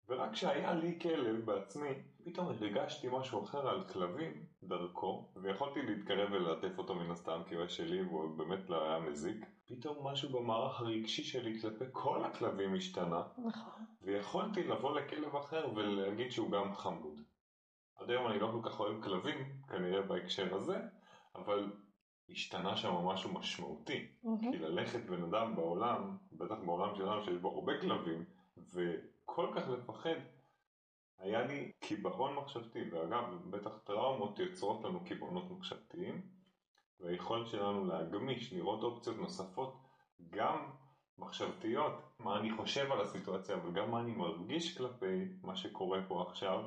ורק 0.09 0.31
כשהיה 0.31 0.73
לי 0.73 0.99
כלב 1.01 1.45
בעצמי, 1.45 1.89
פתאום 2.23 2.47
הרגשתי 2.47 3.07
משהו 3.11 3.43
אחר 3.43 3.69
על 3.69 3.83
כלבים 3.83 4.45
דרכו, 4.67 5.31
ויכולתי 5.35 5.81
להתקרב 5.81 6.31
ולעטף 6.31 6.77
אותו 6.77 6.95
מן 6.95 7.11
הסתם 7.11 7.41
כי 7.49 7.55
הוא 7.55 7.67
שלי 7.67 8.01
והוא 8.01 8.37
באמת 8.37 8.69
לא 8.69 8.87
היה 8.87 8.99
מזיק. 8.99 9.45
פתאום 9.65 10.07
משהו 10.07 10.29
במערך 10.29 10.81
הרגשי 10.81 11.23
שלי 11.23 11.61
כלפי 11.61 11.85
כל 11.91 12.23
הכלבים 12.23 12.75
השתנה, 12.75 13.23
נכון. 13.37 13.85
ויכולתי 14.01 14.63
לבוא 14.63 14.99
לכלב 14.99 15.35
אחר 15.35 15.69
ולהגיד 15.75 16.31
שהוא 16.31 16.51
גם 16.51 16.73
חמוד. 16.73 17.21
עד 17.95 18.09
היום 18.09 18.27
אני 18.27 18.39
לא 18.39 18.51
כל 18.51 18.69
כך 18.69 18.79
אוהב 18.79 19.03
כלבים, 19.03 19.37
כנראה 19.67 20.01
בהקשר 20.01 20.55
הזה, 20.55 20.77
אבל 21.35 21.71
השתנה 22.29 22.77
שם 22.77 22.93
משהו 22.93 23.33
משמעותי. 23.33 24.07
Mm-hmm. 24.23 24.51
כי 24.51 24.57
ללכת 24.57 25.05
בן 25.05 25.23
אדם 25.23 25.55
בעולם, 25.55 26.17
בטח 26.31 26.55
בעולם 26.65 26.95
שלנו 26.95 27.23
שיש 27.23 27.37
בו 27.37 27.49
הרבה 27.49 27.81
כלבים, 27.81 28.25
וכל 28.57 29.47
כך 29.55 29.69
לפחד, 29.69 30.15
היה 31.19 31.45
לי 31.45 31.71
קיבעון 31.79 32.35
מחשבתי, 32.35 32.89
ואגב, 32.91 33.23
בטח 33.49 33.77
טראומות 33.83 34.39
יוצרות 34.39 34.83
לנו 34.83 35.05
קיבעונות 35.05 35.51
מחשבתיים, 35.51 36.21
והיכולת 36.99 37.47
שלנו 37.47 37.85
להגמיש, 37.85 38.53
לראות 38.53 38.83
אופציות 38.83 39.17
נוספות, 39.17 39.77
גם 40.29 40.69
מחשבתיות, 41.17 41.93
מה 42.19 42.39
אני 42.39 42.51
חושב 42.51 42.91
על 42.91 43.01
הסיטואציה, 43.01 43.55
אבל 43.55 43.71
גם 43.71 43.91
מה 43.91 43.99
אני 43.99 44.11
מרגיש 44.11 44.77
כלפי 44.77 45.27
מה 45.43 45.55
שקורה 45.55 45.99
פה 46.07 46.25
עכשיו, 46.27 46.63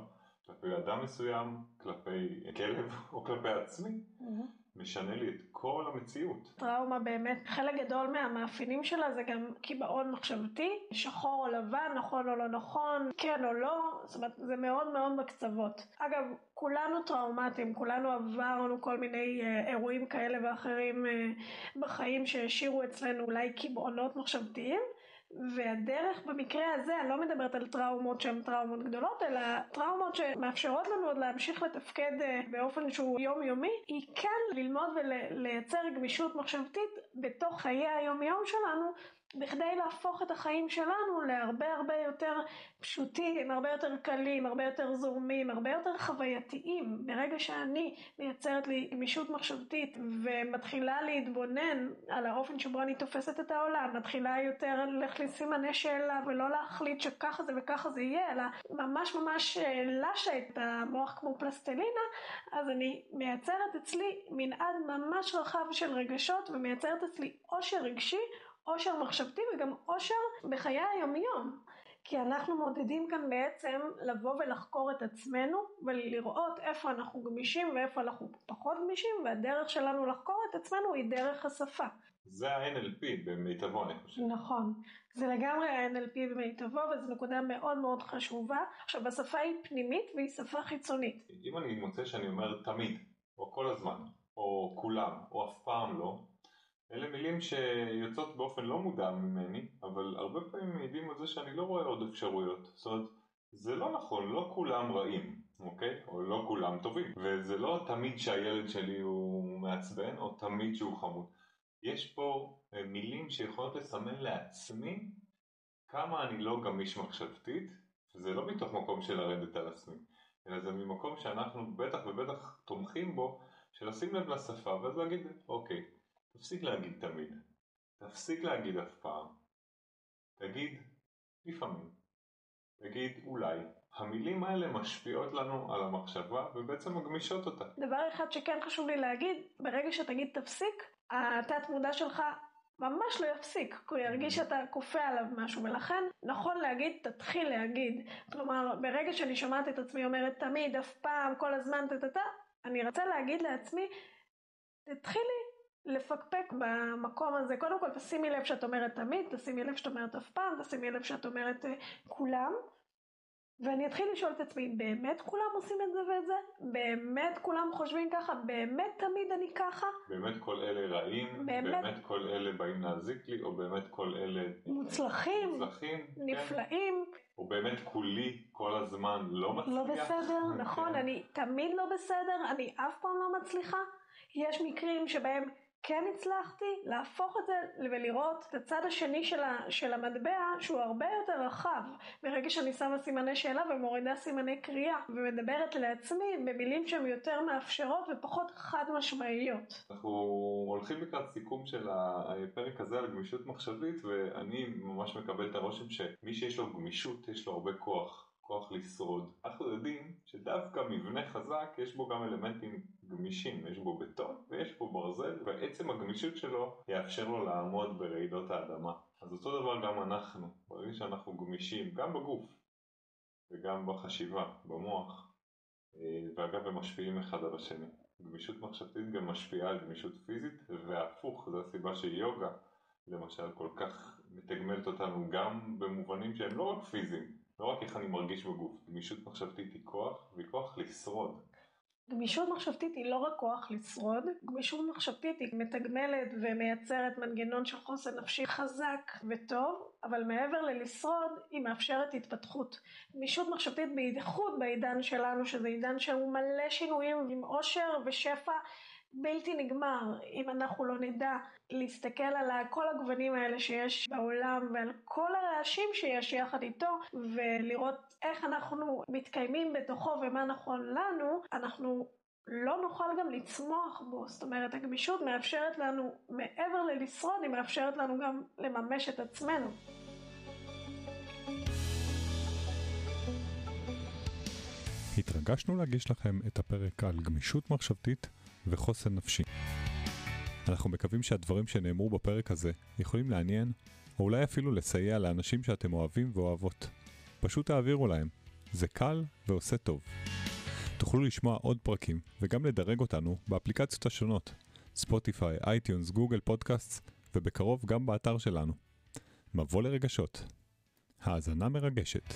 כלפי 0.47 0.77
אדם 0.77 1.05
מסוים, 1.05 1.57
כלפי 1.83 2.41
כלב 2.57 2.93
או 3.13 3.25
כלפי 3.25 3.49
עצמי. 3.49 4.01
Mm-hmm. 4.21 4.58
משנה 4.81 5.15
לי 5.15 5.29
את 5.29 5.41
כל 5.53 5.85
המציאות. 5.93 6.51
טראומה 6.57 6.99
באמת, 6.99 7.39
חלק 7.47 7.75
גדול 7.85 8.07
מהמאפיינים 8.07 8.85
שלה 8.85 9.15
זה 9.15 9.23
גם 9.23 9.47
קיבעון 9.61 10.11
מחשבתי, 10.11 10.71
שחור 10.91 11.47
או 11.47 11.53
לבן, 11.53 11.93
נכון 11.97 12.29
או 12.29 12.37
לא 12.37 12.49
נכון, 12.49 13.11
כן 13.17 13.45
או 13.45 13.53
לא, 13.53 14.01
זאת 14.05 14.17
אומרת 14.17 14.33
זה 14.37 14.57
מאוד 14.57 14.93
מאוד 14.93 15.13
בקצוות. 15.17 15.87
אגב, 15.99 16.25
כולנו 16.55 17.03
טראומטיים, 17.03 17.75
כולנו 17.75 18.11
עברנו 18.11 18.81
כל 18.81 18.99
מיני 18.99 19.41
אה, 19.43 19.69
אירועים 19.69 20.07
כאלה 20.07 20.39
ואחרים 20.43 21.07
אה, 21.07 21.31
בחיים 21.77 22.27
שהשאירו 22.27 22.83
אצלנו 22.85 23.25
אולי 23.25 23.53
קיבעונות 23.53 24.17
מחשבתיים. 24.17 24.81
והדרך 25.57 26.27
במקרה 26.27 26.75
הזה, 26.75 27.01
אני 27.01 27.09
לא 27.09 27.21
מדברת 27.21 27.55
על 27.55 27.67
טראומות 27.67 28.21
שהן 28.21 28.43
טראומות 28.43 28.83
גדולות, 28.83 29.23
אלא 29.23 29.41
טראומות 29.73 30.15
שמאפשרות 30.15 30.89
לנו 30.89 31.07
עוד 31.07 31.19
להמשיך 31.19 31.63
לתפקד 31.63 32.13
אה, 32.21 32.41
באופן 32.51 32.91
שהוא 32.91 33.21
יומיומי, 33.21 33.73
היא 33.89 34.07
כן 34.15 34.57
ללמוד 34.57 34.89
ולייצר 34.97 35.79
גמישות 35.97 36.37
מחשבתית 36.37 36.91
בתוך 37.15 37.61
חיי 37.61 37.87
היומיום 37.87 38.43
שלנו, 38.45 38.93
בכדי 39.35 39.77
להפוך 39.77 40.23
את 40.23 40.31
החיים 40.31 40.69
שלנו 40.69 41.21
להרבה 41.27 41.75
הרבה 41.75 41.95
יותר 41.97 42.41
פשוטים, 42.81 43.51
הרבה 43.51 43.71
יותר 43.73 43.97
קלים, 44.03 44.47
הרבה 44.47 44.65
יותר 44.65 44.95
זורמים, 44.95 45.51
הרבה 45.51 45.71
יותר 45.71 45.99
חווייתיים. 45.99 46.99
ברגע 47.07 47.39
שאני 47.39 47.95
מייצרת 48.19 48.67
לי 48.67 48.89
גמישות 48.93 49.31
מחשבתית 49.31 49.97
ומתחילה 50.25 51.03
להתבונן 51.03 51.89
על 52.09 52.27
האופן 52.27 52.59
שבו 52.59 52.83
אני 52.83 52.95
תופסת 52.95 53.41
את 53.41 53.51
העולם, 53.51 53.91
מתחילה 53.97 54.37
יותר 54.43 54.85
ללכת 54.87 55.21
לסימני 55.21 55.75
שאלה 55.75 56.21
ולא 56.27 56.51
להחליט 56.51 57.01
שככה 57.01 57.43
זה 57.43 57.53
וככה 57.57 57.91
זה 57.91 58.01
יהיה, 58.03 58.33
אלא 58.33 58.43
ממש 58.71 59.15
ממש 59.15 59.59
אה, 59.59 59.85
לשה 59.87 60.39
את 60.39 60.59
המוח 60.59 61.19
כמו 61.21 61.39
פלסטלינה, 61.39 62.05
אז 62.53 62.69
אני 62.69 63.03
מייצרת 63.13 63.77
אצלי 63.77 64.19
מנעד 64.31 64.77
ממש 64.87 65.35
רחב 65.35 65.73
של 65.73 65.93
רגשות 65.93 66.51
ומייצרת 66.51 67.03
אצלי 67.03 67.33
עושר 67.47 67.83
רגשי 67.83 68.21
עושר 68.69 69.03
מחשבתי 69.03 69.41
וגם 69.55 69.75
עושר 69.87 70.15
בחיי 70.51 70.81
היומיום. 70.81 71.59
כי 72.05 72.19
אנחנו 72.19 72.57
מעודדים 72.57 73.07
כאן 73.11 73.31
בעצם 73.31 73.81
לבוא 74.07 74.35
ולחקור 74.35 74.91
את 74.91 75.03
עצמנו 75.03 75.59
ולראות 75.87 76.59
איפה 76.61 76.91
אנחנו 76.91 77.23
גמישים 77.23 77.75
ואיפה 77.75 78.01
אנחנו 78.01 78.33
פחות 78.47 78.77
גמישים 78.85 79.11
והדרך 79.25 79.71
שלנו 79.71 80.07
לחקור 80.07 80.37
את 80.51 80.55
עצמנו 80.55 80.95
היא 80.95 81.11
דרך 81.11 81.47
השפה. 81.47 81.87
זה 82.25 82.57
ה-NLP 82.57 83.07
במיטבו 83.27 83.85
אני 83.85 83.95
חושב. 84.05 84.23
נכון, 84.29 84.75
זה 85.15 85.27
לגמרי 85.27 85.69
ה-NLP 85.69 86.35
במיטבו 86.35 86.81
וזו 86.93 87.07
נקודה 87.07 87.41
מאוד 87.41 87.79
מאוד 87.79 88.03
חשובה. 88.03 88.59
עכשיו 88.85 89.09
השפה 89.09 89.39
היא 89.39 89.57
פנימית 89.63 90.07
והיא 90.15 90.29
שפה 90.29 90.63
חיצונית. 90.63 91.29
אם 91.45 91.59
אני 91.59 91.81
מוצא 91.81 92.05
שאני 92.05 92.29
אומר 92.29 92.63
תמיד, 92.65 92.99
או 93.39 93.53
כל 93.53 93.71
הזמן, 93.71 93.99
או 94.37 94.77
כולם, 94.81 95.13
או 95.33 95.45
אף 95.45 95.65
פעם 95.65 95.99
לא, 95.99 96.19
אלה 96.93 97.09
מילים 97.09 97.41
שיוצאות 97.41 98.37
באופן 98.37 98.65
לא 98.65 98.79
מודע 98.79 99.11
ממני, 99.11 99.69
אבל 99.83 100.15
הרבה 100.19 100.41
פעמים 100.51 100.77
מעידים 100.77 101.11
על 101.11 101.19
זה 101.19 101.27
שאני 101.27 101.57
לא 101.57 101.63
רואה 101.63 101.85
עוד 101.85 102.03
אפשרויות. 102.03 102.59
זאת 102.75 102.87
אומרת, 102.87 103.09
זה 103.53 103.77
לא 103.77 103.93
נכון, 103.93 104.33
לא 104.33 104.51
כולם 104.55 104.93
רעים, 104.93 105.43
אוקיי? 105.61 106.01
או 106.09 106.23
לא 106.23 106.45
כולם 106.49 106.79
טובים. 106.83 107.13
וזה 107.17 107.59
לא 107.59 107.85
תמיד 107.87 108.19
שהילד 108.19 108.69
שלי 108.69 109.01
הוא 109.01 109.61
מעצבן, 109.61 110.17
או 110.19 110.31
תמיד 110.31 110.75
שהוא 110.75 110.97
חמוד. 110.97 111.27
יש 111.83 112.13
פה 112.15 112.59
אה, 112.75 112.83
מילים 112.83 113.31
שיכולות 113.31 113.75
לסמן 113.77 114.21
לעצמי 114.21 115.11
כמה 115.89 116.29
אני 116.29 116.39
לא 116.39 116.61
גמיש 116.61 116.97
מחשבתית, 116.97 117.71
וזה 118.15 118.35
לא 118.35 118.47
מתוך 118.47 118.73
מקום 118.73 119.03
של 119.03 119.17
לרדת 119.17 119.57
על 119.57 119.69
עצמי, 119.69 119.97
אלא 120.47 120.61
זה 120.61 120.71
ממקום 120.71 121.17
שאנחנו 121.17 121.77
בטח 121.77 121.99
ובטח 122.07 122.61
תומכים 122.65 123.17
בו, 123.17 123.41
של 123.73 123.89
לשים 123.89 124.15
לב 124.15 124.29
לשפה, 124.29 124.75
ואז 124.83 124.97
להגיד, 124.97 125.27
אוקיי, 125.49 125.85
תפסיק 126.33 126.63
להגיד 126.63 126.93
תמיד. 127.01 127.35
תפסיק 127.99 128.43
להגיד 128.43 128.77
אף 128.77 128.95
פעם. 128.95 129.27
תגיד 130.39 130.83
לפעמים. 131.45 131.91
תגיד 132.79 133.13
אולי. 133.27 133.59
המילים 133.97 134.45
האלה 134.45 134.69
משפיעות 134.69 135.33
לנו 135.33 135.75
על 135.75 135.83
המחשבה 135.83 136.47
ובעצם 136.55 136.99
מגמישות 136.99 137.47
אותה. 137.47 137.65
דבר 137.79 138.09
אחד 138.09 138.33
שכן 138.33 138.59
חשוב 138.63 138.87
לי 138.89 138.97
להגיד, 138.97 139.37
ברגע 139.63 139.93
שתגיד 139.93 140.31
תפסיק, 140.35 140.85
התת 141.11 141.69
מודע 141.69 141.93
שלך 141.93 142.23
ממש 142.79 143.21
לא 143.21 143.27
יפסיק, 143.27 143.75
כי 143.75 143.95
הוא 143.95 143.99
ירגיש 143.99 144.35
שאתה 144.35 144.61
כופה 144.71 145.01
עליו 145.01 145.25
משהו, 145.37 145.63
ולכן 145.63 146.05
נכון 146.23 146.61
להגיד, 146.61 147.01
תתחיל 147.03 147.49
להגיד. 147.49 148.09
כלומר, 148.33 148.77
ברגע 148.83 149.13
שאני 149.13 149.37
שומעת 149.37 149.69
את 149.69 149.79
עצמי 149.79 150.05
אומרת 150.05 150.39
תמיד, 150.39 150.77
אף 150.77 150.93
פעם, 150.93 151.35
כל 151.39 151.55
הזמן, 151.55 151.87
טטטה, 151.91 152.23
אני 152.65 152.87
רוצה 152.87 153.05
להגיד 153.05 153.43
לעצמי, 153.43 153.89
תתחילי 154.85 155.48
לפקפק 155.89 156.53
במקום 156.59 157.35
הזה. 157.35 157.57
קודם 157.57 157.81
כל 157.81 157.91
תשימי 157.91 158.31
לב 158.31 158.45
שאת 158.45 158.65
אומרת 158.65 158.95
תמיד, 158.95 159.27
תשימי 159.31 159.65
לב 159.65 159.77
שאת 159.77 159.87
אומרת 159.87 160.15
אף 160.15 160.31
פעם, 160.31 160.63
תשימי 160.63 160.91
לב 160.91 161.03
שאת 161.03 161.27
אומרת 161.27 161.65
uh, 161.65 161.69
כולם. 162.09 162.53
ואני 163.61 163.87
אתחיל 163.87 164.07
לשאול 164.13 164.33
את 164.33 164.41
עצמי, 164.41 164.69
באמת 164.69 165.21
כולם 165.21 165.51
עושים 165.55 165.77
את 165.89 165.93
זה 165.93 165.99
ואת 165.99 166.27
זה? 166.27 166.35
באמת 166.61 167.39
כולם 167.43 167.69
חושבים 167.73 168.11
ככה? 168.13 168.35
באמת 168.35 168.91
תמיד 168.99 169.33
אני 169.33 169.53
ככה? 169.55 169.87
באמת 170.09 170.35
כל 170.41 170.57
אלה 170.61 170.97
רעים? 170.97 171.47
באמת, 171.47 171.65
באמת 171.65 171.95
כל 172.03 172.29
אלה 172.29 172.53
באים 172.53 172.83
להזיק 172.83 173.29
לי? 173.29 173.43
או 173.43 173.53
באמת 173.53 173.89
כל 173.91 174.15
אלה 174.15 174.43
מוצלחים? 174.67 175.49
מוצלחים? 175.51 176.07
כן. 176.07 176.23
נפלאים? 176.27 177.05
כן. 177.13 177.19
או 177.39 177.49
באמת 177.49 177.79
כולי 177.85 178.39
כל 178.53 178.77
הזמן 178.77 179.29
לא 179.31 179.53
מצליח? 179.53 179.75
לא 179.75 179.85
בסדר, 179.85 180.41
נכון, 180.63 180.89
כן. 180.89 180.95
אני 180.95 181.23
תמיד 181.33 181.75
לא 181.77 181.85
בסדר, 181.95 182.51
אני 182.51 182.75
אף 182.77 183.01
פעם 183.01 183.17
לא 183.19 183.41
מצליחה. 183.41 183.79
יש 184.35 184.61
מקרים 184.61 185.09
שבהם 185.09 185.45
כן 185.83 186.05
הצלחתי 186.15 186.65
להפוך 186.85 187.37
את 187.41 187.47
זה 187.47 187.89
ולראות 187.91 188.45
את 188.51 188.55
הצד 188.55 188.81
השני 188.87 189.25
של, 189.25 189.41
של 189.69 189.93
המטבע 189.93 190.39
שהוא 190.61 190.81
הרבה 190.81 191.07
יותר 191.21 191.43
רחב 191.47 191.83
ברגע 192.23 192.51
שאני 192.51 192.73
שמה 192.73 192.99
סימני 192.99 193.37
שאלה 193.37 193.63
ומורידה 193.71 194.17
סימני 194.17 194.61
קריאה 194.61 194.97
ומדברת 195.09 195.75
לעצמי 195.75 196.37
במילים 196.47 196.89
שהן 196.89 197.07
יותר 197.07 197.41
מאפשרות 197.41 198.09
ופחות 198.13 198.51
חד 198.57 198.85
משמעיות. 198.95 199.85
אנחנו 199.91 200.09
הולכים 200.69 201.03
לקראת 201.03 201.31
סיכום 201.33 201.67
של 201.67 201.89
הפרק 201.91 202.81
הזה 202.81 202.99
על 202.99 203.07
גמישות 203.07 203.47
מחשבית 203.47 204.05
ואני 204.05 204.67
ממש 204.83 205.17
מקבל 205.17 205.51
את 205.51 205.55
הרושם 205.55 205.91
שמי 205.91 206.35
שיש 206.35 206.59
לו 206.59 206.73
גמישות 206.73 207.29
יש 207.29 207.47
לו 207.47 207.53
הרבה 207.53 207.73
כוח. 207.73 208.28
כוח 208.49 208.73
לשרוד. 208.73 209.33
אנחנו 209.45 209.69
יודעים 209.69 210.15
שדווקא 210.27 210.81
מבנה 210.91 211.27
חזק 211.27 211.75
יש 211.79 211.97
בו 211.97 212.09
גם 212.09 212.23
אלמנטים 212.23 212.83
גמישים, 213.09 213.67
יש 213.67 213.79
בו 213.79 213.99
בטון 213.99 214.37
ויש 214.49 214.79
בו 214.79 214.93
ברזל, 214.93 215.39
ועצם 215.45 215.91
הגמישות 215.91 216.37
שלו 216.37 216.77
יאפשר 216.89 217.29
לו 217.29 217.45
לעמוד 217.45 217.99
ברעידות 217.99 218.51
האדמה. 218.51 218.93
אז 219.21 219.33
אותו 219.33 219.61
דבר 219.61 219.83
גם 219.83 220.03
אנחנו, 220.03 220.49
ברגע 220.69 220.93
שאנחנו 220.93 221.37
גמישים, 221.37 221.95
גם 221.95 222.13
בגוף 222.13 222.51
וגם 223.51 223.87
בחשיבה, 223.87 224.53
במוח, 224.65 225.33
אה, 225.97 226.29
ואגב 226.37 226.67
הם 226.67 226.75
משפיעים 226.75 227.19
אחד 227.19 227.45
על 227.45 227.57
השני. 227.57 227.87
גמישות 228.23 228.61
מחשבתית 228.61 229.11
גם 229.11 229.27
משפיעה 229.27 229.71
על 229.71 229.79
גמישות 229.79 230.13
פיזית, 230.27 230.71
והפוך, 230.87 231.49
זו 231.51 231.61
הסיבה 231.61 231.95
שיוגה 231.95 232.51
למשל 233.09 233.53
כל 233.55 233.69
כך 233.77 234.21
מתגמלת 234.31 234.87
אותנו 234.87 235.31
גם 235.31 235.79
במובנים 235.79 236.37
שהם 236.37 236.57
לא 236.57 236.63
רק 236.63 236.85
פיזיים, 236.85 237.48
לא 237.61 237.67
רק 237.67 237.83
איך 237.83 237.97
אני 237.97 238.07
מרגיש 238.07 238.45
בגוף, 238.45 238.73
גמישות 238.89 239.19
מחשבתית 239.27 239.73
היא 239.73 239.81
כוח, 239.85 240.17
והיא 240.35 240.47
כוח 240.51 240.79
לשרוד. 240.79 241.41
גמישות 242.11 242.49
מחשבתית 242.49 242.95
היא 242.95 243.11
לא 243.11 243.17
רק 243.17 243.33
כוח 243.37 243.71
לשרוד, 243.71 244.25
גמישות 244.45 244.81
מחשבתית 244.91 245.41
היא 245.41 245.49
מתגמלת 245.53 246.29
ומייצרת 246.43 247.19
מנגנון 247.19 247.65
של 247.65 247.77
חוסן 247.77 248.19
נפשי 248.19 248.47
חזק 248.47 249.13
וטוב, 249.29 249.93
אבל 250.05 250.25
מעבר 250.25 250.63
ללשרוד 250.63 251.31
היא 251.51 251.61
מאפשרת 251.61 252.15
התפתחות. 252.15 252.81
גמישות 253.15 253.49
מחשבתית 253.49 253.95
בייחוד 253.95 254.59
בעידן 254.59 255.03
שלנו, 255.03 255.47
שזה 255.47 255.69
עידן 255.69 255.99
שהוא 255.99 256.33
מלא 256.33 256.71
שינויים 256.71 257.29
עם 257.31 257.45
עושר 257.45 257.99
ושפע 258.07 258.53
בלתי 259.13 259.55
נגמר 259.55 260.21
אם 260.33 260.51
אנחנו 260.51 260.85
לא 260.85 260.99
נדע 260.99 261.37
להסתכל 261.71 262.23
על 262.23 262.51
כל 262.71 262.89
הגוונים 262.89 263.35
האלה 263.35 263.61
שיש 263.61 264.09
בעולם 264.09 264.69
ועל 264.75 264.93
כל 265.05 265.35
הרעשים 265.35 265.89
שיש 265.93 266.33
יחד 266.33 266.63
איתו 266.63 266.99
ולראות 267.35 267.95
איך 268.23 268.45
אנחנו 268.45 269.03
מתקיימים 269.09 269.73
בתוכו 269.73 270.11
ומה 270.11 270.45
נכון 270.45 270.87
לנו, 270.87 271.43
אנחנו 271.53 272.07
לא 272.47 272.81
נוכל 272.83 273.05
גם 273.19 273.31
לצמוח 273.31 274.03
בו. 274.11 274.29
זאת 274.29 274.43
אומרת, 274.43 274.75
הגמישות 274.75 275.21
מאפשרת 275.21 275.79
לנו, 275.79 276.13
מעבר 276.29 276.83
ללשרוד, 276.83 277.43
היא 277.43 277.51
מאפשרת 277.51 277.97
לנו 277.97 278.19
גם 278.19 278.43
לממש 278.59 279.09
את 279.09 279.21
עצמנו. 279.21 279.71
התרגשנו 285.19 285.77
להגיש 285.77 286.11
לכם 286.11 286.41
את 286.47 286.59
הפרק 286.59 287.05
על 287.05 287.17
גמישות 287.21 287.71
מחשבתית 287.71 288.29
וחוסן 288.67 289.15
נפשי. 289.15 289.43
אנחנו 290.69 290.91
מקווים 290.91 291.23
שהדברים 291.23 291.67
שנאמרו 291.67 292.11
בפרק 292.11 292.51
הזה 292.51 292.71
יכולים 292.99 293.31
לעניין, 293.31 293.73
או 294.19 294.25
אולי 294.25 294.45
אפילו 294.45 294.73
לסייע 294.73 295.19
לאנשים 295.19 295.63
שאתם 295.63 295.93
אוהבים 295.93 296.31
ואוהבות. 296.35 296.89
פשוט 297.41 297.67
תעבירו 297.67 298.07
להם, 298.07 298.29
זה 298.73 298.89
קל 298.89 299.25
ועושה 299.49 299.77
טוב. 299.77 300.01
תוכלו 300.99 301.21
לשמוע 301.21 301.57
עוד 301.63 301.79
פרקים 301.83 302.21
וגם 302.43 302.67
לדרג 302.67 303.01
אותנו 303.01 303.39
באפליקציות 303.49 304.07
השונות, 304.07 304.55
ספוטיפיי, 304.95 305.57
אייטיונס, 305.67 306.11
גוגל 306.11 306.41
פודקאסט, 306.41 307.11
ובקרוב 307.35 307.83
גם 307.87 308.07
באתר 308.07 308.39
שלנו. 308.39 308.73
מבוא 309.55 309.83
לרגשות. 309.83 310.45
האזנה 311.21 311.69
מרגשת. 311.69 312.35